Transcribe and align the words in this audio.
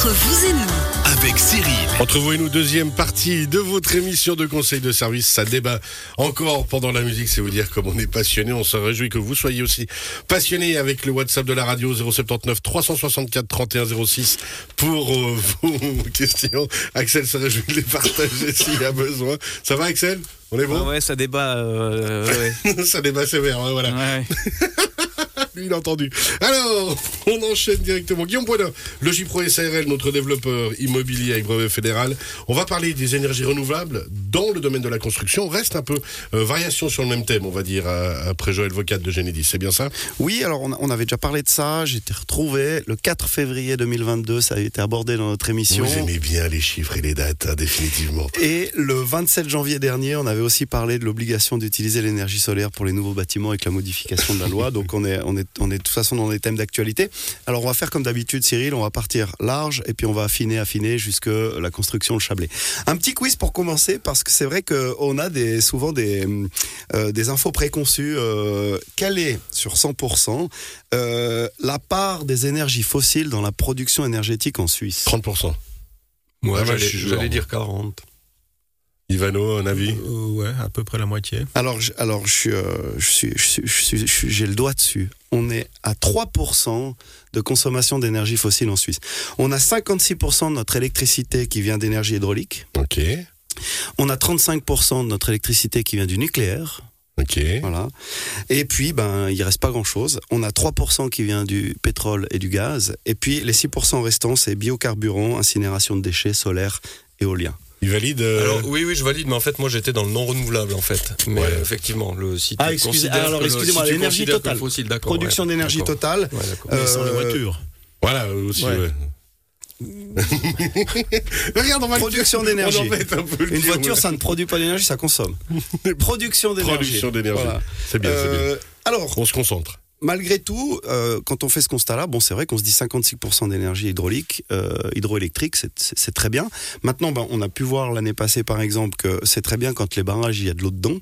Entre 0.00 0.14
vous 0.14 0.46
et 0.46 0.52
nous, 0.54 1.12
avec 1.12 1.38
Cyril. 1.38 1.74
Entre 1.98 2.18
vous 2.20 2.32
et 2.32 2.38
nous, 2.38 2.48
deuxième 2.48 2.90
partie 2.90 3.46
de 3.46 3.58
votre 3.58 3.94
émission 3.94 4.34
de 4.34 4.46
conseil 4.46 4.80
de 4.80 4.92
service. 4.92 5.26
Ça 5.26 5.44
débat 5.44 5.78
encore 6.16 6.66
pendant 6.66 6.90
la 6.90 7.02
musique. 7.02 7.28
C'est 7.28 7.42
vous 7.42 7.50
dire 7.50 7.68
comme 7.68 7.86
on 7.86 7.98
est 7.98 8.06
passionné. 8.06 8.54
On 8.54 8.64
se 8.64 8.78
réjouit 8.78 9.10
que 9.10 9.18
vous 9.18 9.34
soyez 9.34 9.60
aussi 9.60 9.86
passionné 10.26 10.78
avec 10.78 11.04
le 11.04 11.12
WhatsApp 11.12 11.44
de 11.44 11.52
la 11.52 11.66
radio 11.66 11.94
079 11.94 12.62
364 12.62 13.46
31 13.46 13.84
06 14.06 14.38
pour 14.76 15.12
euh, 15.12 15.36
vos 15.62 16.02
questions. 16.14 16.66
Axel 16.94 17.26
se 17.26 17.36
réjouit 17.36 17.64
de 17.68 17.74
les 17.74 17.82
partager 17.82 18.54
s'il 18.54 18.80
y 18.80 18.84
a 18.86 18.92
besoin. 18.92 19.36
Ça 19.62 19.76
va, 19.76 19.84
Axel? 19.84 20.18
On 20.50 20.58
est 20.58 20.66
bon? 20.66 20.80
Ah 20.82 20.88
ouais, 20.88 21.02
ça 21.02 21.14
débat. 21.14 21.56
euh, 21.58 22.26
ouais, 22.64 22.84
Ça 22.86 23.02
débat 23.02 23.26
sévère, 23.26 23.60
ouais, 23.60 23.72
voilà. 23.72 23.90
ouais. 23.94 24.24
Lui, 25.54 25.66
il 25.66 25.72
a 25.72 25.76
entendu. 25.76 26.10
Alors, 26.40 26.96
on 27.26 27.52
enchaîne 27.52 27.76
directement. 27.76 28.24
Guillaume 28.26 28.44
Poidin, 28.44 28.70
Logipro 29.02 29.46
SARL, 29.48 29.86
notre 29.86 30.10
développeur 30.10 30.72
immobilier 30.80 31.32
avec 31.32 31.44
brevet 31.44 31.68
fédéral. 31.68 32.16
On 32.48 32.54
va 32.54 32.64
parler 32.64 32.94
des 32.94 33.16
énergies 33.16 33.44
renouvelables 33.44 34.06
dans 34.10 34.50
le 34.52 34.60
domaine 34.60 34.82
de 34.82 34.88
la 34.88 34.98
construction. 34.98 35.44
On 35.44 35.48
reste 35.48 35.76
un 35.76 35.82
peu 35.82 35.98
euh, 36.34 36.44
variation 36.44 36.88
sur 36.88 37.02
le 37.02 37.08
même 37.08 37.24
thème, 37.24 37.46
on 37.46 37.50
va 37.50 37.62
dire, 37.62 37.84
euh, 37.86 38.30
après 38.30 38.52
Joël 38.52 38.72
Vocat 38.72 38.98
de 38.98 39.10
Génédis. 39.10 39.44
C'est 39.44 39.58
bien 39.58 39.72
ça? 39.72 39.88
Oui, 40.18 40.42
alors 40.44 40.62
on, 40.62 40.90
avait 40.90 41.04
déjà 41.04 41.18
parlé 41.18 41.42
de 41.42 41.48
ça. 41.48 41.84
J'ai 41.84 41.98
été 41.98 42.12
retrouvé 42.12 42.82
le 42.86 42.96
4 42.96 43.28
février 43.28 43.76
2022. 43.76 44.40
Ça 44.40 44.56
a 44.56 44.60
été 44.60 44.80
abordé 44.80 45.16
dans 45.16 45.28
notre 45.28 45.50
émission. 45.50 45.84
Vous 45.84 45.98
aimez 45.98 46.18
bien 46.18 46.48
les 46.48 46.60
chiffres 46.60 46.96
et 46.96 47.02
les 47.02 47.14
dates, 47.14 47.46
hein, 47.46 47.54
définitivement. 47.54 48.26
Et 48.40 48.70
le 48.74 48.94
27 48.94 49.48
janvier 49.48 49.78
dernier, 49.78 50.16
on 50.16 50.26
avait 50.26 50.40
aussi 50.40 50.66
parlé 50.66 50.98
de 50.98 51.04
l'obligation 51.04 51.58
d'utiliser 51.58 52.02
l'énergie 52.02 52.38
solaire 52.38 52.70
pour 52.70 52.84
les 52.84 52.92
nouveaux 52.92 53.14
bâtiments 53.14 53.50
avec 53.50 53.64
la 53.64 53.70
modification 53.70 54.34
de 54.34 54.40
la 54.40 54.48
loi. 54.48 54.70
Donc 54.80 54.92
on 54.94 55.04
est, 55.04 55.20
on 55.24 55.36
est, 55.36 55.39
on 55.58 55.70
est 55.70 55.78
de 55.78 55.82
toute 55.82 55.94
façon 55.94 56.16
dans 56.16 56.28
des 56.28 56.40
thèmes 56.40 56.56
d'actualité. 56.56 57.10
Alors 57.46 57.64
on 57.64 57.66
va 57.66 57.74
faire 57.74 57.90
comme 57.90 58.02
d'habitude, 58.02 58.44
Cyril. 58.44 58.74
On 58.74 58.82
va 58.82 58.90
partir 58.90 59.32
large 59.40 59.82
et 59.86 59.94
puis 59.94 60.06
on 60.06 60.12
va 60.12 60.24
affiner, 60.24 60.58
affiner 60.58 60.98
jusque 60.98 61.26
la 61.26 61.70
construction 61.70 62.14
le 62.14 62.20
Chablais. 62.20 62.48
Un 62.86 62.96
petit 62.96 63.14
quiz 63.14 63.36
pour 63.36 63.52
commencer 63.52 63.98
parce 63.98 64.22
que 64.24 64.30
c'est 64.30 64.44
vrai 64.44 64.62
qu'on 64.62 65.18
a 65.18 65.28
des, 65.28 65.60
souvent 65.60 65.92
des, 65.92 66.26
euh, 66.94 67.12
des 67.12 67.28
infos 67.28 67.52
préconçues. 67.52 68.16
Euh, 68.16 68.78
quelle 68.96 69.18
est 69.18 69.38
sur 69.50 69.74
100% 69.74 70.48
euh, 70.94 71.48
la 71.60 71.78
part 71.78 72.24
des 72.24 72.46
énergies 72.46 72.82
fossiles 72.82 73.28
dans 73.28 73.42
la 73.42 73.52
production 73.52 74.04
énergétique 74.04 74.58
en 74.58 74.66
Suisse? 74.66 75.04
30%. 75.06 75.54
Moi, 76.42 76.58
Ah, 76.60 76.64
j'allais, 76.64 76.78
je 76.78 76.86
suis 76.86 77.08
j'allais 77.08 77.28
dire 77.28 77.46
40. 77.46 78.00
Ivano, 79.10 79.56
un 79.58 79.66
avis? 79.66 79.90
Euh, 79.90 80.26
ouais, 80.28 80.52
à 80.60 80.68
peu 80.68 80.84
près 80.84 80.96
la 80.96 81.04
moitié. 81.06 81.40
Alors, 81.56 81.80
je, 81.80 81.92
alors 81.98 82.26
je, 82.26 82.32
suis, 82.32 82.50
euh, 82.52 82.62
je 82.96 83.10
suis, 83.10 83.32
je 83.36 83.42
suis- 83.42 83.62
je 83.66 83.82
suis- 83.82 83.98
je 83.98 84.06
suis- 84.06 84.30
j'ai 84.30 84.46
le 84.46 84.54
doigt 84.54 84.72
dessus. 84.72 85.10
On 85.32 85.50
est 85.50 85.68
à 85.82 85.94
3% 85.94 86.94
de 87.32 87.40
consommation 87.40 87.98
d'énergie 87.98 88.36
fossile 88.36 88.70
en 88.70 88.76
Suisse. 88.76 88.98
On 89.38 89.50
a 89.52 89.58
56% 89.58 90.50
de 90.50 90.54
notre 90.54 90.76
électricité 90.76 91.48
qui 91.48 91.60
vient 91.60 91.76
d'énergie 91.76 92.14
hydraulique. 92.14 92.66
Ok. 92.78 93.00
On 93.98 94.08
a 94.08 94.16
35% 94.16 95.02
de 95.04 95.08
notre 95.08 95.28
électricité 95.28 95.82
qui 95.82 95.96
vient 95.96 96.06
du 96.06 96.16
nucléaire. 96.16 96.82
Ok. 97.18 97.38
Voilà. 97.60 97.88
Et 98.48 98.64
puis, 98.64 98.92
ben, 98.92 99.28
il 99.28 99.42
reste 99.42 99.60
pas 99.60 99.70
grand-chose. 99.70 100.20
On 100.30 100.42
a 100.42 100.52
3% 100.52 101.08
qui 101.10 101.24
vient 101.24 101.44
du 101.44 101.76
pétrole 101.82 102.26
et 102.30 102.38
du 102.38 102.48
gaz. 102.48 102.96
Et 103.06 103.14
puis, 103.16 103.40
les 103.40 103.52
6% 103.52 104.00
restants, 104.02 104.36
c'est 104.36 104.54
biocarburants, 104.54 105.36
incinération 105.38 105.96
de 105.96 106.00
déchets, 106.00 106.32
solaire, 106.32 106.80
éolien. 107.20 107.54
Il 107.82 107.90
valide 107.90 108.20
euh, 108.20 108.42
Alors 108.42 108.60
oui, 108.66 108.84
oui, 108.84 108.94
je 108.94 109.02
valide, 109.04 109.26
mais 109.26 109.34
en 109.34 109.40
fait, 109.40 109.58
moi, 109.58 109.68
j'étais 109.70 109.92
dans 109.94 110.04
le 110.04 110.10
non 110.10 110.26
renouvelable, 110.26 110.74
en 110.74 110.80
fait. 110.82 111.14
Mais 111.26 111.40
Ouais. 111.40 111.46
euh, 111.50 111.62
effectivement, 111.62 112.14
le 112.14 112.38
si 112.38 112.54
Ah, 112.58 112.72
excusez- 112.74 113.08
alors, 113.08 113.42
excusez-moi, 113.44 113.86
si 113.86 113.92
l'énergie 113.92 114.24
totale. 114.26 114.58
fossile, 114.58 114.86
Production 115.00 115.44
ouais, 115.44 115.48
d'énergie 115.48 115.82
totale. 115.82 116.28
Ouais. 116.32 116.38
Euh, 116.72 116.86
Sans 116.86 117.04
les 117.04 117.10
voitures. 117.10 117.58
Voilà, 118.02 118.24
euh, 118.24 118.48
aussi, 118.48 118.64
Ouais. 118.66 118.76
ouais. 118.76 118.90
Regarde, 121.56 121.82
on 121.82 121.88
va 121.88 121.96
Production 121.96 122.42
d'énergie. 122.42 122.78
On 122.82 122.86
embête 122.86 123.12
un 123.14 123.22
peu 123.22 123.44
le 123.44 123.54
Une 123.54 123.60
dire, 123.62 123.72
voiture, 123.74 123.94
ouais. 123.94 124.00
ça 124.00 124.10
ne 124.12 124.18
produit 124.18 124.44
pas 124.46 124.58
d'énergie, 124.58 124.84
ça 124.84 124.96
consomme. 124.98 125.36
Production 125.98 126.52
d'énergie. 126.54 126.74
Production 126.76 127.10
d'énergie. 127.10 127.42
Voilà. 127.42 127.62
C'est 127.88 127.98
bien, 127.98 128.10
c'est 128.10 128.28
bien. 128.28 128.38
Euh, 128.40 128.56
alors, 128.84 129.16
On 129.16 129.24
se 129.24 129.32
concentre. 129.32 129.80
Malgré 130.02 130.38
tout, 130.38 130.80
euh, 130.88 131.20
quand 131.24 131.44
on 131.44 131.48
fait 131.48 131.60
ce 131.60 131.68
constat-là, 131.68 132.06
bon, 132.06 132.20
c'est 132.20 132.34
vrai 132.34 132.46
qu'on 132.46 132.58
se 132.58 132.62
dit 132.62 132.72
56% 132.72 133.48
d'énergie 133.48 133.88
hydraulique, 133.88 134.44
euh, 134.52 134.76
hydroélectrique, 134.96 135.56
c'est- 135.56 136.10
très 136.14 136.28
bien. 136.28 136.48
Maintenant, 136.82 137.12
ben, 137.12 137.26
on 137.30 137.40
a 137.42 137.48
pu 137.48 137.62
voir 137.62 137.92
l'année 137.92 138.12
passée, 138.14 138.42
par 138.42 138.60
exemple, 138.60 138.96
que 138.96 139.20
c'est 139.24 139.42
très 139.42 139.56
bien 139.56 139.72
quand 139.74 139.94
les 139.96 140.02
barrages, 140.02 140.40
il 140.40 140.46
y 140.46 140.50
a 140.50 140.54
de 140.54 140.62
l'eau 140.62 140.70
dedans. 140.70 140.98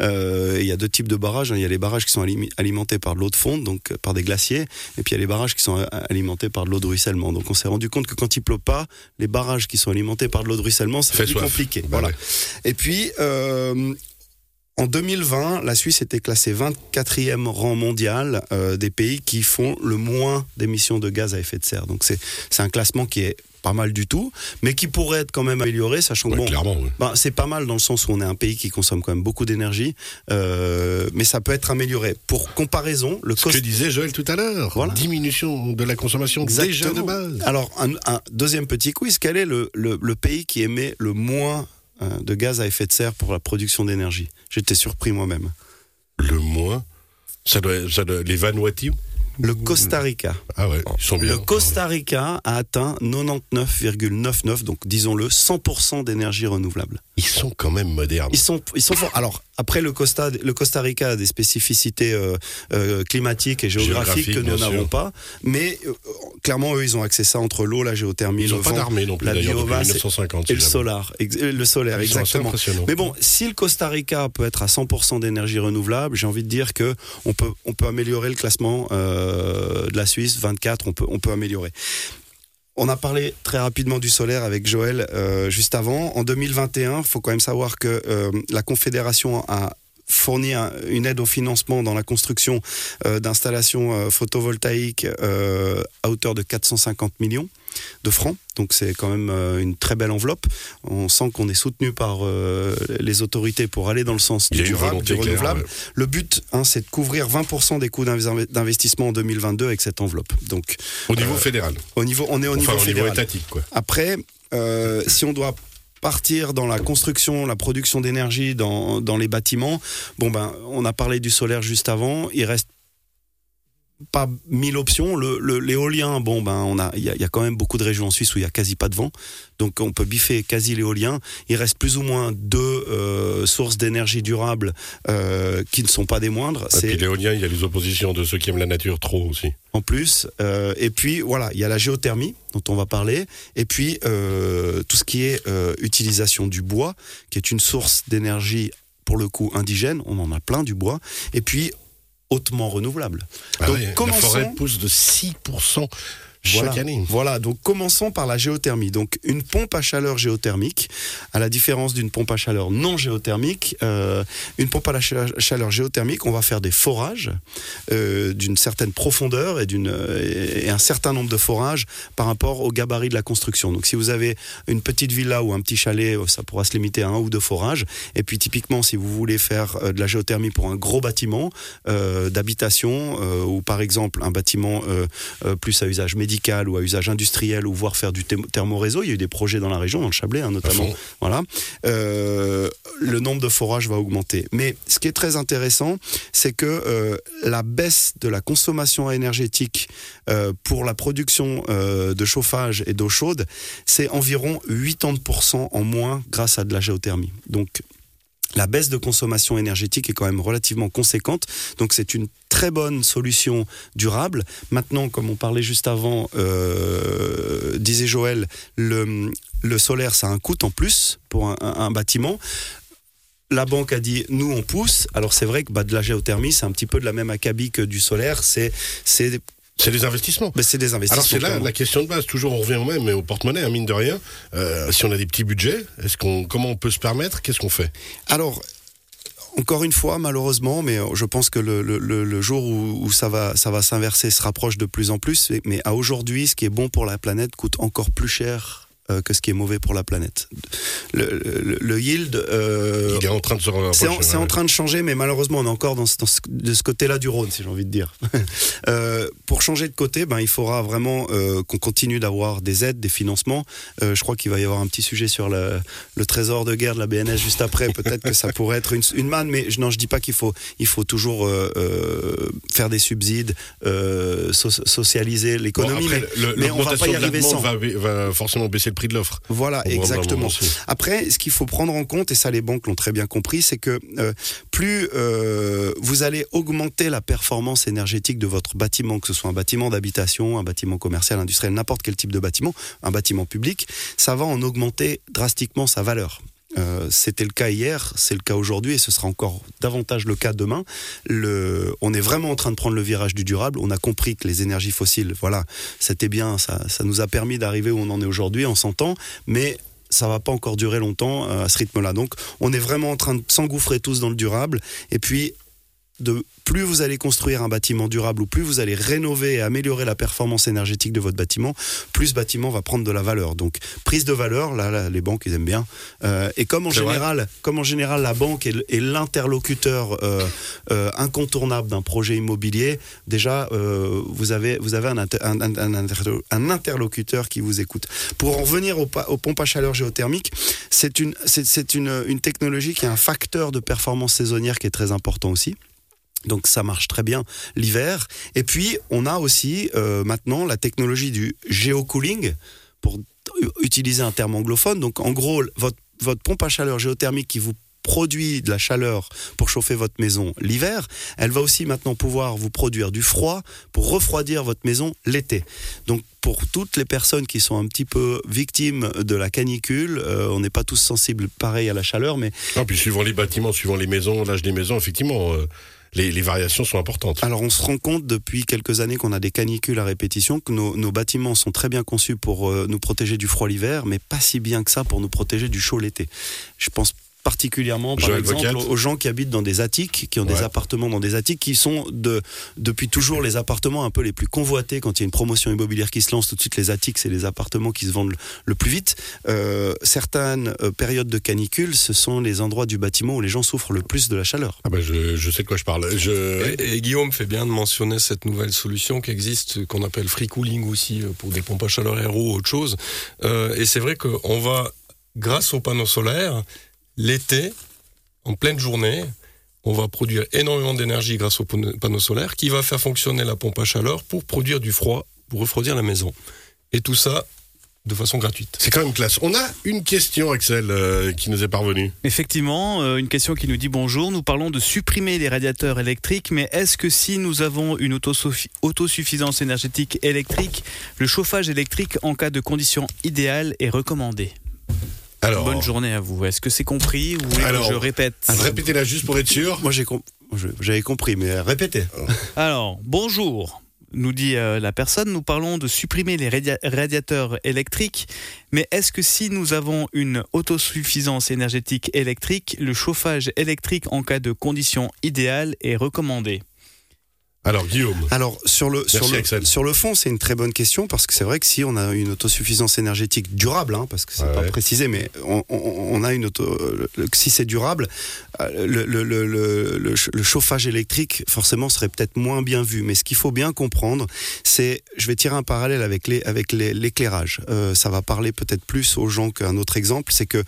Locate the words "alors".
37.44-37.70, 59.14-59.42, 225.12-225.32, 231.22-231.26, 238.28-238.60, 377.42-377.62, 445.42-445.64, 452.56-452.98, 467.62-467.86, 468.30-468.58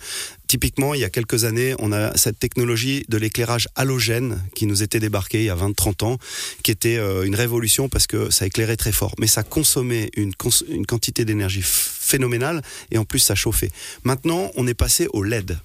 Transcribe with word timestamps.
Typiquement, 0.53 0.93
il 0.93 1.01
y 1.01 1.03
a 1.03 1.09
quelques 1.09 1.45
années, 1.45 1.73
on 1.79 1.91
a 1.91 2.15
cette 2.15 2.37
technologie 2.37 3.05
de 3.09 3.17
l'éclairage 3.17 3.67
halogène 3.73 4.39
qui 4.53 4.67
nous 4.67 4.83
était 4.83 4.99
débarquée 4.99 5.39
il 5.39 5.45
y 5.45 5.49
a 5.49 5.55
20-30 5.55 6.05
ans, 6.05 6.19
qui 6.61 6.69
était 6.69 6.97
euh, 6.97 7.23
une 7.23 7.33
révolution 7.33 7.89
parce 7.89 8.05
que 8.05 8.29
ça 8.29 8.45
éclairait 8.45 8.75
très 8.75 8.91
fort. 8.91 9.15
Mais 9.17 9.25
ça 9.25 9.41
consommait 9.41 10.11
une, 10.15 10.35
quantité 10.85 11.25
d'énergie 11.25 11.63
phénoménale 11.63 12.61
et 12.91 12.99
en 12.99 13.03
plus 13.03 13.17
ça 13.17 13.33
chauffait. 13.33 13.71
Maintenant, 14.03 14.51
on 14.55 14.67
est 14.67 14.75
passé 14.75 15.07
au 15.11 15.23
LED. 15.23 15.57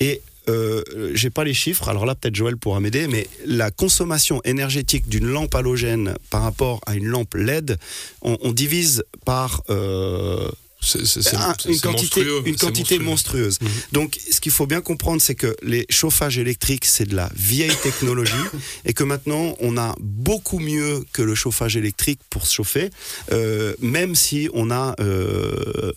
Et 0.00 0.22
euh, 0.48 0.82
j'ai 1.12 1.28
pas 1.28 1.44
les 1.44 1.52
chiffres, 1.52 1.90
alors 1.90 2.06
là 2.06 2.14
peut-être 2.14 2.34
Joël 2.34 2.56
pourra 2.56 2.80
m'aider, 2.80 3.08
mais 3.08 3.28
la 3.44 3.70
consommation 3.70 4.40
énergétique 4.44 5.06
d'une 5.06 5.26
lampe 5.26 5.54
halogène 5.54 6.14
par 6.30 6.40
rapport 6.40 6.80
à 6.86 6.94
une 6.94 7.08
lampe 7.08 7.34
LED, 7.34 7.76
on, 8.22 8.52
divise 8.52 9.04
par 9.26 9.62
euh, 9.68 10.50
c'est 10.84 11.34
ah, 11.36 11.54
une 11.66 11.80
quantité, 11.80 12.26
une 12.44 12.56
quantité 12.56 12.98
monstrueuse. 12.98 13.58
Mhm. 13.60 13.68
Donc, 13.92 14.18
ce 14.30 14.40
qu'il 14.40 14.52
faut 14.52 14.66
bien 14.66 14.80
comprendre, 14.80 15.20
c'est 15.20 15.34
que 15.34 15.56
les 15.62 15.86
chauffages 15.90 16.38
électriques, 16.38 16.84
c'est 16.84 17.06
de 17.08 17.16
la 17.16 17.30
vieille 17.34 17.76
technologie 17.82 18.32
et 18.84 18.92
que 18.92 19.04
maintenant, 19.04 19.56
on 19.60 19.76
a 19.76 19.94
beaucoup 20.00 20.58
mieux 20.58 21.04
que 21.12 21.22
le 21.22 21.34
chauffage 21.34 21.76
électrique 21.76 22.20
pour 22.30 22.46
se 22.46 22.54
chauffer, 22.54 22.90
euh, 23.32 23.74
même 23.80 24.14
si 24.14 24.48
on 24.54 24.70
a 24.70 24.94
euh, 25.00 25.92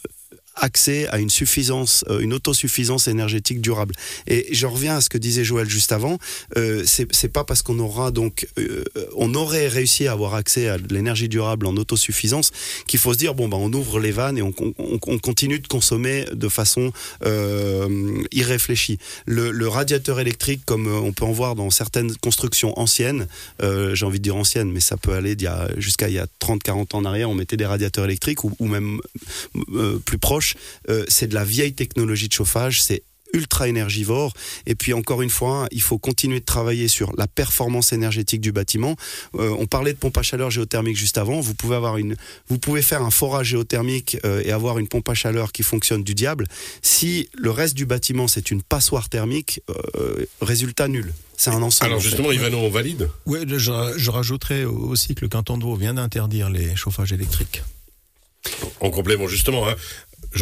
accès 0.59 1.07
à 1.07 1.19
une 1.19 1.29
suffisance, 1.29 2.03
euh, 2.09 2.19
une 2.19 2.33
autosuffisance 2.33 3.07
énergétique 3.07 3.61
durable. 3.61 3.95
Et 4.27 4.47
je 4.51 4.65
reviens 4.65 4.97
à 4.97 5.01
ce 5.01 5.09
que 5.09 5.17
disait 5.17 5.43
Joël 5.43 5.69
juste 5.69 5.91
avant. 5.91 6.17
Euh, 6.57 6.83
c'est 6.85 7.27
pas 7.27 7.43
parce 7.43 7.61
qu'on 7.61 7.79
aura 7.79 8.11
donc, 8.11 8.47
euh, 8.57 8.83
on 9.15 9.33
aurait 9.35 9.67
réussi 9.67 10.07
à 10.07 10.13
avoir 10.13 10.35
accès 10.35 10.67
à 10.67 10.77
l'énergie 10.77 11.29
durable 11.29 11.65
en 11.65 11.75
autosuffisance 11.75 12.51
qu'il 12.87 12.99
faut 12.99 13.13
se 13.13 13.17
dire 13.17 13.33
bon 13.33 13.47
ben 13.47 13.57
on 13.57 13.71
ouvre 13.73 13.99
les 13.99 14.11
vannes 14.11 14.37
et 14.37 14.41
on, 14.41 14.53
on, 14.59 14.99
on 15.07 15.19
continue 15.19 15.59
de 15.59 15.67
consommer 15.67 16.25
de 16.33 16.49
façon 16.49 16.91
euh, 17.25 18.23
irréfléchie. 18.31 18.97
Le, 19.25 19.67
radiateur 19.67 20.19
électrique, 20.19 20.61
comme 20.65 20.87
on 20.87 21.11
peut 21.11 21.25
en 21.25 21.31
voir 21.31 21.55
dans 21.55 21.69
certaines 21.69 22.15
constructions 22.17 22.77
anciennes, 22.79 23.27
euh, 23.61 23.95
j'ai 23.95 24.05
envie 24.05 24.19
de 24.19 24.23
dire 24.23 24.35
anciennes, 24.35 24.71
mais 24.71 24.79
ça 24.79 24.97
peut 24.97 25.13
aller 25.13 25.35
jusqu'à 25.77 26.07
il 26.07 26.15
y 26.15 26.19
a 26.19 26.27
30-40 26.39 26.95
ans 26.95 26.99
en 26.99 27.05
arrière, 27.05 27.29
on 27.29 27.35
mettait 27.35 27.57
des 27.57 27.65
radiateurs 27.65 28.05
électriques 28.05 28.43
ou 28.43 28.55
même 28.59 28.99
plus 30.05 30.17
proches 30.17 30.46
euh, 30.89 31.05
c'est 31.07 31.27
de 31.27 31.33
la 31.33 31.43
vieille 31.43 31.73
technologie 31.73 32.27
de 32.27 32.33
chauffage, 32.33 32.81
c'est 32.81 33.03
ultra 33.33 33.67
énergivore. 33.67 34.33
Et 34.65 34.75
puis 34.75 34.93
encore 34.93 35.21
une 35.21 35.29
fois, 35.29 35.67
il 35.71 35.81
faut 35.81 35.97
continuer 35.97 36.39
de 36.39 36.45
travailler 36.45 36.87
sur 36.87 37.13
la 37.17 37.27
performance 37.27 37.91
énergétique 37.91 38.39
du 38.39 38.51
bâtiment. 38.53 38.95
Euh, 39.35 39.53
on 39.59 39.65
parlait 39.65 39.91
de 39.91 39.97
pompe 39.97 40.17
à 40.17 40.23
chaleur 40.23 40.49
géothermique 40.49 40.95
juste 40.95 41.17
avant. 41.17 41.41
Vous 41.41 41.53
pouvez 41.53 41.75
avoir 41.75 41.97
une, 41.97 42.15
vous 42.47 42.57
pouvez 42.57 42.81
faire 42.81 43.01
un 43.01 43.11
forage 43.11 43.47
géothermique 43.47 44.17
euh, 44.23 44.41
et 44.45 44.51
avoir 44.51 44.79
une 44.79 44.87
pompe 44.87 45.09
à 45.09 45.13
chaleur 45.13 45.51
qui 45.51 45.63
fonctionne 45.63 46.03
du 46.03 46.15
diable. 46.15 46.47
Si 46.81 47.29
le 47.37 47.51
reste 47.51 47.75
du 47.75 47.85
bâtiment 47.85 48.29
c'est 48.29 48.49
une 48.49 48.63
passoire 48.63 49.09
thermique, 49.09 49.61
résultat 50.41 50.87
nul. 50.87 51.13
C'est 51.35 51.51
un 51.51 51.61
ensemble. 51.61 51.91
Alors 51.91 52.01
justement, 52.01 52.31
Ivano, 52.31 52.57
on 52.57 52.69
valide 52.69 53.09
Oui, 53.25 53.39
je, 53.47 53.93
je 53.95 54.09
rajouterais 54.09 54.63
aussi 54.63 55.13
que 55.13 55.21
le 55.21 55.29
canton 55.29 55.57
de 55.57 55.63
Vaud 55.63 55.75
vient 55.75 55.93
d'interdire 55.93 56.49
les 56.49 56.75
chauffages 56.75 57.13
électriques. 57.13 57.61
En 58.79 58.89
complément, 58.89 59.27
justement, 59.27 59.67
hein, 59.67 59.75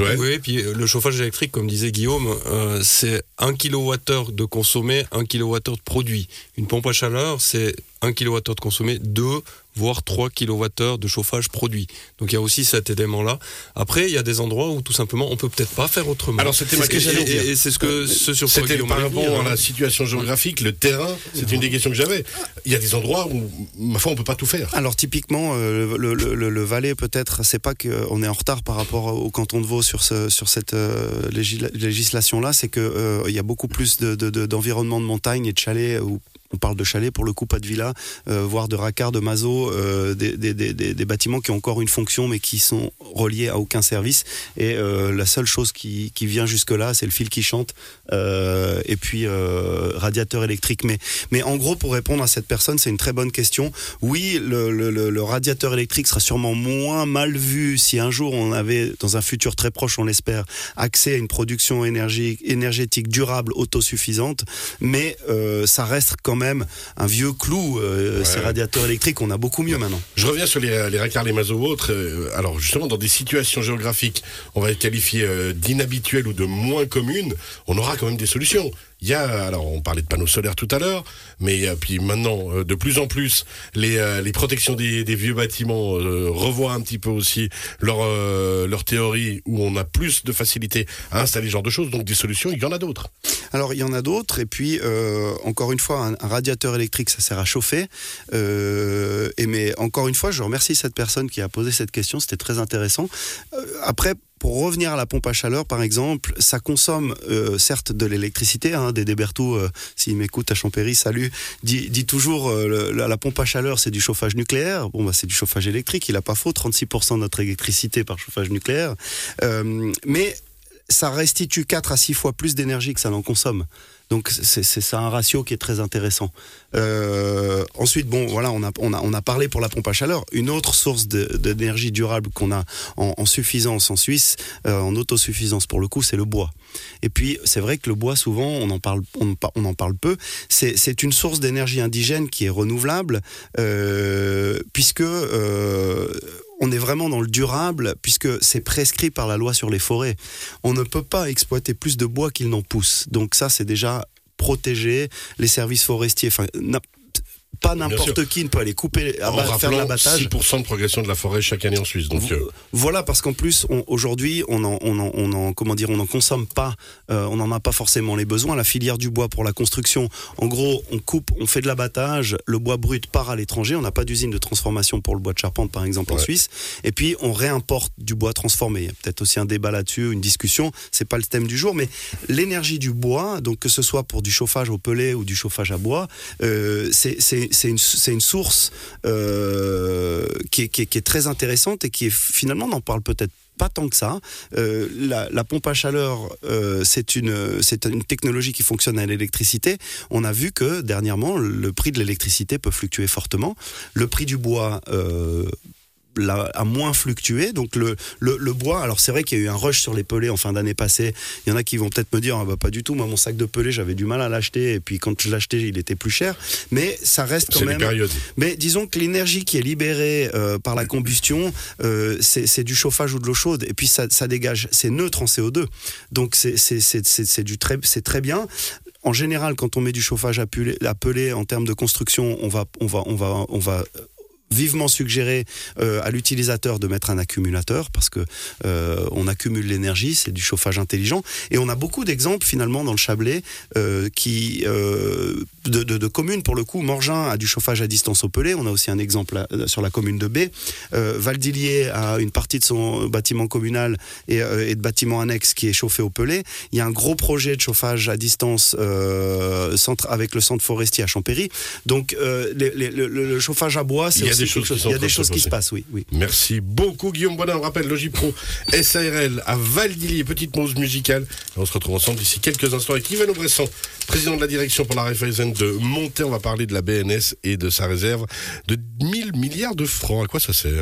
oui, 0.01 0.33
et 0.33 0.39
puis 0.39 0.61
euh, 0.61 0.73
le 0.73 0.85
chauffage 0.85 1.19
électrique, 1.19 1.51
comme 1.51 1.67
disait 1.67 1.91
Guillaume, 1.91 2.27
euh, 2.47 2.81
c'est 2.83 3.23
1 3.37 3.53
kWh 3.53 4.31
de 4.31 4.45
consommé, 4.45 5.05
1 5.11 5.25
kWh 5.25 5.59
de 5.59 5.81
produit. 5.83 6.27
Une 6.57 6.67
pompe 6.67 6.87
à 6.87 6.93
chaleur, 6.93 7.41
c'est 7.41 7.75
1 8.05 8.13
kWh 8.13 8.41
de 8.41 8.59
consommé, 8.59 8.99
2 8.99 9.23
voire 9.75 10.03
3 10.03 10.29
kWh 10.29 10.97
de 10.97 11.07
chauffage 11.07 11.49
produit. 11.49 11.87
Donc 12.17 12.31
il 12.31 12.35
y 12.35 12.37
a 12.37 12.41
aussi 12.41 12.65
cet 12.65 12.89
élément-là. 12.89 13.39
Après, 13.75 14.05
il 14.05 14.11
y 14.11 14.17
a 14.17 14.23
des 14.23 14.39
endroits 14.39 14.69
où 14.69 14.81
tout 14.81 14.93
simplement 14.93 15.31
on 15.31 15.35
peut 15.35 15.49
peut-être 15.49 15.71
pas 15.71 15.87
faire 15.87 16.07
autrement. 16.07 16.39
Alors 16.39 16.55
c'était 16.55 16.77
ma 16.77 16.87
question. 16.87 17.11
Et, 17.11 17.31
et 17.31 17.55
c'est 17.55 17.71
ce 17.71 17.79
que 17.79 18.07
ce 18.07 18.33
sur 18.33 18.51
quoi 18.51 18.63
C'était 18.67 18.77
par 18.83 19.01
rapport 19.01 19.41
à 19.41 19.43
la 19.43 19.57
situation 19.57 20.05
géographique, 20.05 20.61
le 20.61 20.71
terrain. 20.71 21.15
C'est 21.33 21.51
une 21.51 21.59
des 21.59 21.69
questions 21.69 21.89
que 21.89 21.95
j'avais. 21.95 22.23
Il 22.65 22.71
y 22.71 22.75
a 22.75 22.79
des 22.79 22.95
endroits 22.95 23.27
où, 23.27 23.51
ma 23.77 23.99
foi, 23.99 24.11
on 24.11 24.15
peut 24.15 24.23
pas 24.23 24.35
tout 24.35 24.45
faire. 24.45 24.69
Alors 24.73 24.95
typiquement, 24.95 25.51
euh, 25.55 25.97
le, 25.97 26.13
le, 26.13 26.49
le, 26.49 26.63
Valais 26.63 26.95
peut-être, 26.95 27.43
c'est 27.45 27.59
pas 27.59 27.75
qu'on 27.75 28.23
est 28.23 28.27
en 28.27 28.33
retard 28.33 28.63
par 28.63 28.75
rapport 28.75 29.05
au 29.07 29.29
canton 29.29 29.61
de 29.61 29.65
Vaud 29.65 29.81
sur 29.81 30.03
ce, 30.03 30.29
sur 30.29 30.47
cette 30.47 30.73
euh, 30.73 31.29
législation-là, 31.31 32.53
c'est 32.53 32.69
que 32.69 32.79
euh, 32.79 33.23
il 33.27 33.33
y 33.33 33.39
a 33.39 33.43
beaucoup 33.43 33.67
plus 33.67 33.97
d'environnement 33.97 34.97
de, 34.97 35.03
de, 35.03 35.05
de 35.05 35.07
montagne 35.07 35.45
et 35.45 35.53
de 35.53 35.59
chalets 35.59 36.01
où 36.01 36.19
on 36.53 36.57
parle 36.57 36.75
de 36.75 36.83
chalets 36.83 37.11
pour 37.11 37.25
le 37.25 37.33
coup, 37.33 37.45
pas 37.45 37.59
de 37.59 37.67
villa, 37.67 37.93
euh, 38.27 38.43
voire 38.43 38.67
de 38.67 38.75
raccards, 38.75 39.11
de 39.11 39.19
mazo, 39.19 39.71
euh, 39.71 40.13
des, 40.13 41.05
bâtiments 41.05 41.39
qui 41.39 41.51
ont 41.51 41.55
encore 41.55 41.81
une 41.81 41.87
fonction 41.87 42.27
mais 42.27 42.39
qui 42.39 42.59
sont 42.59 42.91
reliés 42.99 43.49
à 43.49 43.57
aucun 43.57 43.81
service. 43.81 44.23
Et 44.57 44.75
euh, 44.75 45.13
la 45.13 45.25
seule 45.25 45.45
chose 45.45 45.71
qui, 45.71 46.11
vient 46.21 46.45
jusque-là, 46.45 46.93
c'est 46.93 47.05
le 47.05 47.11
fil 47.11 47.29
qui 47.29 47.43
chante 47.43 47.73
et 48.11 48.95
puis 48.97 49.25
radiateur 49.95 50.43
électrique. 50.43 50.83
Mais, 50.83 50.97
mais 51.31 51.43
en 51.43 51.55
gros, 51.57 51.75
pour 51.75 51.93
répondre 51.93 52.23
à 52.23 52.27
cette 52.27 52.47
personne, 52.47 52.77
c'est 52.77 52.89
une 52.89 52.97
très 52.97 53.13
bonne 53.13 53.31
question. 53.31 53.71
Oui, 54.01 54.39
le, 54.41 55.21
radiateur 55.21 55.73
électrique 55.73 56.07
sera 56.07 56.19
sûrement 56.19 56.53
moins 56.53 57.05
mal 57.05 57.35
vu 57.35 57.77
si 57.77 57.99
un 57.99 58.11
jour 58.11 58.33
on 58.33 58.51
avait, 58.51 58.93
dans 58.99 59.17
un 59.17 59.21
futur 59.21 59.55
très 59.55 59.71
proche, 59.71 59.97
on 59.99 60.05
l'espère, 60.05 60.45
accès 60.77 61.13
à 61.13 61.17
une 61.17 61.27
production 61.27 61.85
énergétique 61.85 63.07
durable, 63.07 63.51
autosuffisante. 63.55 64.45
Mais 64.79 65.17
ça 65.65 65.85
reste 65.85 66.15
quand 66.23 66.34
même 66.35 66.65
un 66.97 67.07
vieux 67.07 67.33
clou. 67.33 67.79
Euh, 67.79 68.23
ces 68.23 68.39
radiateurs 68.39 68.85
électriques, 68.85 69.21
on 69.21 69.31
a 69.31 69.37
beaucoup 69.37 69.63
mieux 69.63 69.77
maintenant. 69.77 70.01
Je 70.15 70.27
reviens 70.27 70.45
sur 70.45 70.59
les, 70.59 70.89
les 70.89 70.99
raccards, 70.99 71.23
les 71.23 71.33
masos 71.33 71.55
ou 71.55 71.65
autres. 71.65 71.91
Euh, 71.91 72.29
alors 72.35 72.59
justement, 72.59 72.87
dans 72.87 72.97
des 72.97 73.07
situations 73.07 73.61
géographiques, 73.61 74.23
on 74.55 74.61
va 74.61 74.71
être 74.71 74.79
qualifié 74.79 75.23
euh, 75.23 75.53
d'inhabituelles 75.53 76.27
ou 76.27 76.33
de 76.33 76.45
moins 76.45 76.85
communes, 76.85 77.33
on 77.67 77.77
aura 77.77 77.97
quand 77.97 78.07
même 78.07 78.17
des 78.17 78.25
solutions. 78.25 78.71
Il 79.01 79.09
y 79.09 79.13
a, 79.13 79.45
alors 79.45 79.71
on 79.71 79.81
parlait 79.81 80.01
de 80.01 80.07
panneaux 80.07 80.25
solaires 80.25 80.55
tout 80.55 80.67
à 80.71 80.79
l'heure, 80.79 81.03
mais 81.39 81.67
euh, 81.67 81.75
puis 81.75 81.99
maintenant, 81.99 82.49
euh, 82.51 82.63
de 82.63 82.75
plus 82.75 82.97
en 82.97 83.07
plus, 83.07 83.45
les, 83.73 83.97
euh, 83.97 84.21
les 84.21 84.31
protections 84.31 84.73
des, 84.73 85.03
des 85.03 85.15
vieux 85.15 85.33
bâtiments 85.33 85.91
revoient 85.91 86.73
un 86.73 86.81
petit 86.81 86.97
peu 86.97 87.09
aussi 87.09 87.49
leur, 87.81 87.97
leur 88.67 88.83
théorie 88.83 89.41
où 89.45 89.63
on 89.63 89.75
a 89.75 89.83
plus 89.83 90.23
de 90.23 90.31
facilité 90.31 90.87
à 91.11 91.21
installer 91.21 91.47
ce 91.47 91.51
genre 91.51 91.63
de 91.63 91.69
choses. 91.69 91.89
Donc 91.89 92.03
des 92.03 92.15
solutions, 92.15 92.51
il 92.51 92.59
y 92.59 92.65
en 92.65 92.71
a 92.71 92.77
d'autres. 92.77 93.09
Alors 93.55 93.73
il 93.73 93.79
y 93.79 93.83
en 93.83 93.93
a 93.93 94.01
d'autres, 94.01 94.39
et 94.39 94.45
puis 94.45 94.79
encore 95.43 95.71
une 95.71 95.79
fois, 95.79 96.07
un, 96.07 96.27
radiateur 96.27 96.75
électrique, 96.75 97.09
ça 97.09 97.21
sert 97.21 97.39
à 97.39 97.45
chauffer. 97.45 97.87
et 98.33 99.47
mais 99.47 99.73
encore 99.77 100.07
une 100.07 100.15
fois, 100.15 100.31
je 100.31 100.43
remercie 100.43 100.75
cette 100.75 100.93
personne 100.93 101.29
qui 101.29 101.41
a 101.41 101.47
posé 101.49 101.71
cette 101.71 101.91
question, 101.91 102.19
c'était 102.19 102.37
très 102.37 102.59
intéressant. 102.59 103.07
après, 103.83 104.15
pour 104.45 104.61
revenir 104.61 104.93
à 104.93 104.95
la 104.95 105.07
pompe 105.07 105.25
à 105.27 105.33
chaleur, 105.33 105.65
par 105.65 105.81
exemple, 105.81 106.33
ça 106.37 106.59
consomme 106.59 107.15
euh, 107.29 107.57
certes 107.57 107.91
de 107.91 108.05
l'électricité. 108.05 108.73
Hein, 108.73 108.91
Dédé 108.91 109.15
euh, 109.39 109.69
s'il 109.95 110.17
m'écoute 110.17 110.51
à 110.51 110.53
Champéry, 110.53 110.93
salut, 110.93 111.31
dit, 111.63 112.05
toujours 112.05 112.49
euh, 112.49 112.91
la, 112.93 113.17
pompe 113.17 113.39
à 113.39 113.45
chaleur, 113.45 113.79
c'est 113.79 113.91
du 113.91 114.01
chauffage 114.01 114.35
nucléaire. 114.35 114.89
Bon, 114.89 115.03
bah, 115.03 115.13
c'est 115.13 115.25
du 115.25 115.33
chauffage 115.33 115.67
électrique. 115.67 116.09
Il 116.09 116.15
a 116.15 116.21
pas 116.21 116.35
faux, 116.35 116.51
36% 116.51 117.13
de 117.13 117.19
notre 117.21 117.39
électricité 117.39 118.03
par 118.03 118.19
chauffage 118.19 118.49
nucléaire. 118.49 118.95
mais 120.05 120.35
ça 120.89 121.09
restitue 121.09 121.65
4 121.65 121.91
à 121.91 121.97
6 121.97 122.13
fois 122.13 122.33
plus 122.33 122.55
d'énergie 122.55 122.93
que 122.93 122.99
ça 122.99 123.09
n'en 123.09 123.21
consomme. 123.21 123.65
Donc 124.09 124.29
c'est 124.29 124.63
ça 124.63 124.99
un 124.99 125.09
ratio 125.09 125.43
qui 125.43 125.55
est 125.55 125.57
très 125.57 125.79
intéressant. 125.79 126.31
Euh, 126.75 127.65
ensuite, 127.75 128.07
bon, 128.07 128.27
voilà, 128.27 128.51
on 128.51 128.61
a, 128.61 128.71
on, 128.79 128.93
a, 128.93 129.01
on 129.01 129.13
a 129.13 129.21
parlé 129.21 129.47
pour 129.47 129.61
la 129.61 129.69
pompe 129.69 129.87
à 129.87 129.93
chaleur. 129.93 130.23
Une 130.31 130.49
autre 130.49 130.75
source 130.75 131.07
d'énergie 131.07 131.91
durable 131.91 132.29
qu'on 132.29 132.51
a 132.51 132.65
en, 132.97 133.25
suffisance 133.25 133.89
en 133.89 133.95
Suisse, 133.95 134.35
euh, 134.67 134.79
en 134.79 134.95
autosuffisance 134.95 135.65
pour 135.65 135.79
le 135.79 135.87
coup, 135.87 136.03
c'est 136.03 136.17
le 136.17 136.25
bois. 136.25 136.51
Et 137.01 137.09
puis 137.09 137.39
c'est 137.45 137.59
vrai 137.59 137.77
que 137.77 137.89
le 137.89 137.95
bois, 137.95 138.15
souvent, 138.15 138.47
on 138.47 138.69
en 138.69 138.79
parle, 138.79 139.01
on, 139.19 139.35
on 139.55 139.65
en 139.65 139.73
parle 139.73 139.95
peu. 139.95 140.17
C'est 140.49 141.01
une 141.01 141.11
source 141.11 141.39
d'énergie 141.39 141.81
indigène 141.81 142.29
qui 142.29 142.45
est 142.45 142.49
renouvelable, 142.49 143.21
euh, 143.59 144.59
puisque 144.73 145.01
euh, 145.01 146.13
on 146.59 146.71
est 146.71 146.77
vraiment 146.77 147.09
dans 147.09 147.21
le 147.21 147.27
durable 147.27 147.95
puisque 148.01 148.43
c'est 148.43 148.61
prescrit 148.61 149.11
par 149.11 149.27
la 149.27 149.37
loi 149.37 149.53
sur 149.53 149.69
les 149.69 149.79
forêts. 149.79 150.15
On 150.63 150.73
ne 150.73 150.83
peut 150.83 151.03
pas 151.03 151.29
exploiter 151.29 151.73
plus 151.73 151.97
de 151.97 152.05
bois 152.05 152.31
qu'il 152.31 152.49
n'en 152.49 152.61
pousse. 152.61 153.05
Donc 153.09 153.35
ça, 153.35 153.49
c'est 153.49 153.65
déjà 153.65 154.05
protéger 154.37 155.09
les 155.37 155.47
services 155.47 155.83
forestiers. 155.83 156.29
Pas 157.59 157.75
n'importe 157.75 158.25
qui 158.25 158.43
ne 158.43 158.49
peut 158.49 158.59
aller 158.59 158.73
couper, 158.73 159.19
abattre, 159.21 159.59
faire 159.59 159.71
l'abattage. 159.71 160.21
6% 160.27 160.59
de 160.59 160.63
progression 160.63 161.01
de 161.01 161.07
la 161.07 161.15
forêt 161.15 161.41
chaque 161.41 161.65
année 161.65 161.77
en 161.79 161.85
Suisse. 161.85 162.07
Donc, 162.09 162.31
euh, 162.31 162.39
Voilà, 162.71 163.03
parce 163.03 163.21
qu'en 163.21 163.33
plus, 163.33 163.65
aujourd'hui, 163.87 164.43
on 164.47 164.63
en, 164.63 164.77
on 164.81 164.99
en, 164.99 165.11
on 165.13 165.33
en- 165.33 165.53
comment 165.53 165.75
dire, 165.75 165.89
on 165.89 165.97
n'en 165.97 166.05
consomme 166.05 166.47
pas, 166.47 166.75
euh, 167.11 167.25
on 167.25 167.35
n'en 167.37 167.51
a 167.51 167.59
pas 167.59 167.71
forcément 167.71 168.15
les 168.15 168.25
besoins. 168.25 168.55
La 168.55 168.63
filière 168.63 168.97
du 168.97 169.09
bois 169.09 169.29
pour 169.29 169.43
la 169.43 169.53
construction, 169.53 170.09
en 170.37 170.47
gros, 170.47 170.83
on 170.91 170.99
coupe, 170.99 171.31
on 171.39 171.47
fait 171.47 171.61
de 171.61 171.67
l'abattage, 171.67 172.35
le 172.45 172.59
bois 172.59 172.77
brut 172.77 173.07
part 173.07 173.29
à 173.29 173.35
l'étranger. 173.35 173.75
On 173.75 173.81
n'a 173.81 173.91
pas 173.91 174.05
d'usine 174.05 174.31
de 174.31 174.37
transformation 174.37 175.01
pour 175.01 175.15
le 175.15 175.21
bois 175.21 175.33
de 175.33 175.39
charpente, 175.39 175.71
par 175.71 175.85
exemple, 175.85 176.13
en. 176.13 176.17
Suisse. 176.17 176.49
Et 176.83 176.91
puis, 176.91 177.15
on 177.21 177.33
réimporte 177.33 177.91
du 177.97 178.15
bois 178.15 178.33
transformé. 178.33 178.81
Il 178.81 178.85
y 178.85 178.89
a 178.89 178.93
peut-être 179.01 179.21
aussi 179.21 179.39
un 179.39 179.45
débat 179.45 179.69
là-dessus, 179.71 180.11
une 180.11 180.21
discussion. 180.21 180.71
C'est 180.91 181.05
pas 181.07 181.17
le 181.17 181.23
thème 181.23 181.45
du 181.47 181.57
jour, 181.57 181.75
mais 181.75 181.87
l'énergie 182.29 182.79
du 182.79 182.91
bois, 182.91 183.41
donc 183.41 183.59
que 183.59 183.69
ce 183.69 183.81
soit 183.81 184.03
pour 184.03 184.21
du 184.21 184.31
chauffage 184.31 184.69
au 184.69 184.77
pellet 184.77 185.13
ou 185.13 185.23
du 185.23 185.35
chauffage 185.35 185.71
à 185.71 185.77
bois, 185.77 186.07
euh, 186.41 186.89
c'est 186.91 187.44
c'est- 187.51 187.69
une, 187.69 187.77
une 188.13 188.21
source 188.21 188.71
euh, 189.05 190.27
qui, 190.51 190.63
est, 190.63 190.67
qui 190.69 190.81
est- 190.81 191.01
très 191.01 191.27
intéressante 191.27 191.85
et 191.85 191.89
qui 191.89 192.07
est, 192.07 192.13
finalement 192.13 192.67
n'en 192.67 192.81
parle 192.81 193.01
peut-être 193.01 193.31
pas 193.57 193.69
tant 193.69 193.87
que 193.87 193.95
ça. 193.95 194.19
Euh, 194.57 194.89
la, 195.31 195.43
pompe 195.45 195.65
à 195.67 195.73
chaleur, 195.73 196.19
euh, 196.43 196.83
c'est 196.83 197.15
une, 197.15 197.33
une 197.85 198.03
technologie 198.03 198.51
qui 198.51 198.63
fonctionne 198.63 198.99
à 198.99 199.05
l'électricité. 199.05 199.77
On 200.09 200.25
a 200.25 200.33
vu 200.33 200.51
que 200.51 200.81
dernièrement, 200.81 201.37
le 201.37 201.71
prix 201.71 201.91
de 201.93 201.99
l'électricité 201.99 202.57
peut 202.59 202.71
fluctuer 202.71 203.07
fortement. 203.07 203.55
Le 203.93 204.07
prix 204.07 204.25
du 204.25 204.37
bois 204.37 204.81
l'a- 206.17 206.51
a 206.53 206.63
moins 206.63 206.93
fluctué. 206.93 207.53
Donc 207.53 207.75
le, 207.75 207.95
le, 208.19 208.37
le 208.39 208.53
bois, 208.53 208.81
alors 208.81 208.99
c'est 208.99 209.11
vrai 209.11 209.23
qu'il 209.23 209.37
y 209.39 209.41
a 209.41 209.43
eu 209.45 209.49
un 209.49 209.55
rush 209.55 209.81
sur 209.81 209.93
les 209.93 210.03
pelés 210.03 210.29
en 210.29 210.37
fin 210.37 210.53
d'année 210.53 210.73
passée. 210.73 211.13
Il 211.45 211.49
y 211.49 211.53
en 211.53 211.55
a 211.55 211.63
qui 211.63 211.77
vont 211.77 211.89
peut-être 211.89 212.13
me 212.13 212.19
dire, 212.21 212.37
ah 212.37 212.45
bah, 212.45 212.55
pas 212.57 212.69
du 212.69 212.83
tout, 212.83 212.95
moi 212.95 213.05
mon 213.07 213.17
sac 213.17 213.35
de 213.35 213.45
pelés, 213.45 213.71
j'avais 213.71 213.95
du 213.95 214.05
mal 214.05 214.21
à 214.21 214.29
l'acheter, 214.29 214.73
et 214.73 214.79
puis 214.79 214.99
quand 214.99 215.19
je 215.21 215.29
l'achetais, 215.29 215.61
il 215.61 215.77
était 215.77 215.95
plus 215.95 216.11
cher. 216.11 216.35
Mais 216.71 216.97
ça 217.03 217.25
reste 217.25 217.51
quand 217.53 217.59
même... 217.65 217.79
Mais 218.37 218.55
disons 218.55 218.87
que 218.87 218.99
l'énergie 218.99 219.45
qui 219.45 219.57
est 219.57 219.61
libérée 219.61 220.29
euh, 220.33 220.57
par 220.59 220.75
la 220.75 220.85
combustion, 220.85 221.53
euh, 221.83 222.17
c'est 222.21 222.63
du 222.63 222.75
chauffage 222.75 223.13
ou 223.13 223.19
de 223.19 223.25
l'eau 223.27 223.33
chaude, 223.33 223.63
et 223.67 223.73
puis 223.73 223.87
ça, 223.87 224.07
ça 224.09 224.27
dégage, 224.27 224.67
c'est 224.71 224.89
neutre 224.89 225.21
en 225.21 225.25
CO2. 225.25 225.65
Donc 226.11 226.35
c'est 226.35 227.57
très, 227.59 227.77
très 228.01 228.21
bien. 228.21 228.47
En 229.03 229.13
général, 229.13 229.55
quand 229.55 229.77
on 229.77 229.81
met 229.81 229.91
du 229.91 230.01
chauffage 230.01 230.39
à 230.39 230.47
pelé, 230.47 230.77
à 230.83 230.95
pelé 230.95 231.31
en 231.33 231.45
termes 231.45 231.65
de 231.65 231.73
construction, 231.73 232.37
on 232.41 232.47
va, 232.47 232.65
on 232.79 232.87
va, 232.87 233.03
on 233.05 233.15
va, 233.15 233.45
on 233.49 233.59
va 233.59 233.83
vivement 234.55 234.87
suggérer 234.87 235.45
euh, 235.79 236.01
à 236.03 236.09
l'utilisateur 236.09 236.79
de 236.79 236.87
mettre 236.87 237.09
un 237.09 237.17
accumulateur 237.17 237.91
parce 237.91 238.09
que 238.09 238.25
euh, 238.65 239.05
on 239.11 239.27
accumule 239.27 239.67
l'énergie, 239.67 240.15
c'est 240.15 240.31
du 240.31 240.41
chauffage 240.41 240.79
intelligent. 240.79 241.21
Et 241.51 241.57
on 241.57 241.69
a 241.69 241.75
beaucoup 241.75 242.05
d'exemples 242.05 242.45
finalement 242.45 242.83
dans 242.83 242.91
le 242.91 242.97
Chablais 242.97 243.43
euh, 243.77 244.09
qui 244.15 244.65
de, 245.65 245.83
de, 245.83 245.97
de 245.97 246.07
communes 246.07 246.43
pour 246.43 246.55
le 246.55 246.63
coup. 246.63 246.81
Morgin 246.81 247.29
a 247.29 247.37
du 247.37 247.47
chauffage 247.47 247.81
à 247.81 247.87
distance 247.87 248.23
au 248.23 248.29
pelé. 248.29 248.55
On 248.55 248.65
a 248.65 248.71
aussi 248.71 248.91
un 248.91 248.97
exemple 248.99 249.35
là, 249.35 249.47
sur 249.67 249.81
la 249.81 249.89
commune 249.89 250.17
de 250.17 250.27
B. 250.27 250.37
Euh, 250.93 251.15
Valdillier 251.17 251.89
a 251.89 252.17
une 252.19 252.31
partie 252.31 252.59
de 252.59 252.63
son 252.65 253.07
bâtiment 253.07 253.47
communal 253.47 253.97
et, 254.27 254.41
euh, 254.41 254.67
et 254.69 254.75
de 254.75 254.81
bâtiment 254.81 255.21
annexe 255.21 255.53
qui 255.53 255.67
est 255.67 255.73
chauffé 255.73 256.01
au 256.01 256.09
pelé. 256.09 256.43
Il 256.71 256.77
y 256.77 256.81
a 256.81 256.85
un 256.85 256.91
gros 256.91 257.15
projet 257.15 257.55
de 257.55 257.61
chauffage 257.61 258.09
à 258.09 258.17
distance 258.17 258.75
euh, 258.79 259.75
centre, 259.77 260.07
avec 260.09 260.33
le 260.35 260.41
centre 260.41 260.63
forestier 260.63 261.03
à 261.03 261.07
Champéry. 261.07 261.49
Donc 261.85 262.15
euh, 262.19 262.53
les- 262.55 262.71
les- 262.71 262.89
le, 262.91 263.39
chauffage 263.39 263.77
à 263.77 263.83
bois, 263.83 264.11
c'est 264.11 264.19
Il 264.19 264.25
y 264.25 264.29
a 264.29 264.31
aussi 264.31 264.39
des 264.41 264.45
choses 264.47 264.67
qui 264.67 264.79
sont 264.79 264.89
Il 264.89 264.91
y 264.91 264.95
a 264.95 264.97
des 264.97 265.03
de 265.05 265.09
se 265.09 265.15
choses 265.15 265.29
qui 265.29 265.39
se 265.39 265.49
passent, 265.49 265.71
oui. 265.71 265.83
oui. 265.91 266.05
Merci 266.11 266.61
beaucoup 266.61 267.11
Guillaume 267.11 267.35
Bonin. 267.37 267.57
On 267.57 267.61
rappelle 267.61 267.87
Logipro 267.87 268.33
SARL 268.81 269.43
à 269.45 269.55
Valdillier, 269.57 270.23
petite 270.23 270.51
pause 270.51 270.75
musicale. 270.75 271.23
Et 271.55 271.59
on 271.59 271.65
se 271.65 271.73
retrouve 271.73 271.95
ensemble 271.95 272.19
d'ici 272.19 272.39
quelques 272.39 272.73
instants 272.73 272.93
avec 272.93 273.09
Yvan 273.11 273.31
Bresson, 273.33 273.67
président 274.07 274.35
de 274.35 274.41
la 274.41 274.47
direction 274.47 274.85
pour 274.85 274.95
la 274.95 275.03
Raiffeisen 275.03 275.53
de 275.59 275.71
Monté. 275.71 276.23
On 276.23 276.29
va 276.29 276.39
parler 276.39 276.65
de 276.65 276.73
la 276.73 276.81
BNS 276.81 277.35
et 277.43 277.57
de 277.57 277.69
sa 277.69 277.87
réserve 277.87 278.25
de 278.67 278.77
1000 279.01 279.35
milliards 279.35 279.75
de 279.75 279.85
francs. 279.85 280.25
À 280.25 280.27
quoi 280.27 280.39
ça 280.39 280.53
sert? 280.53 280.73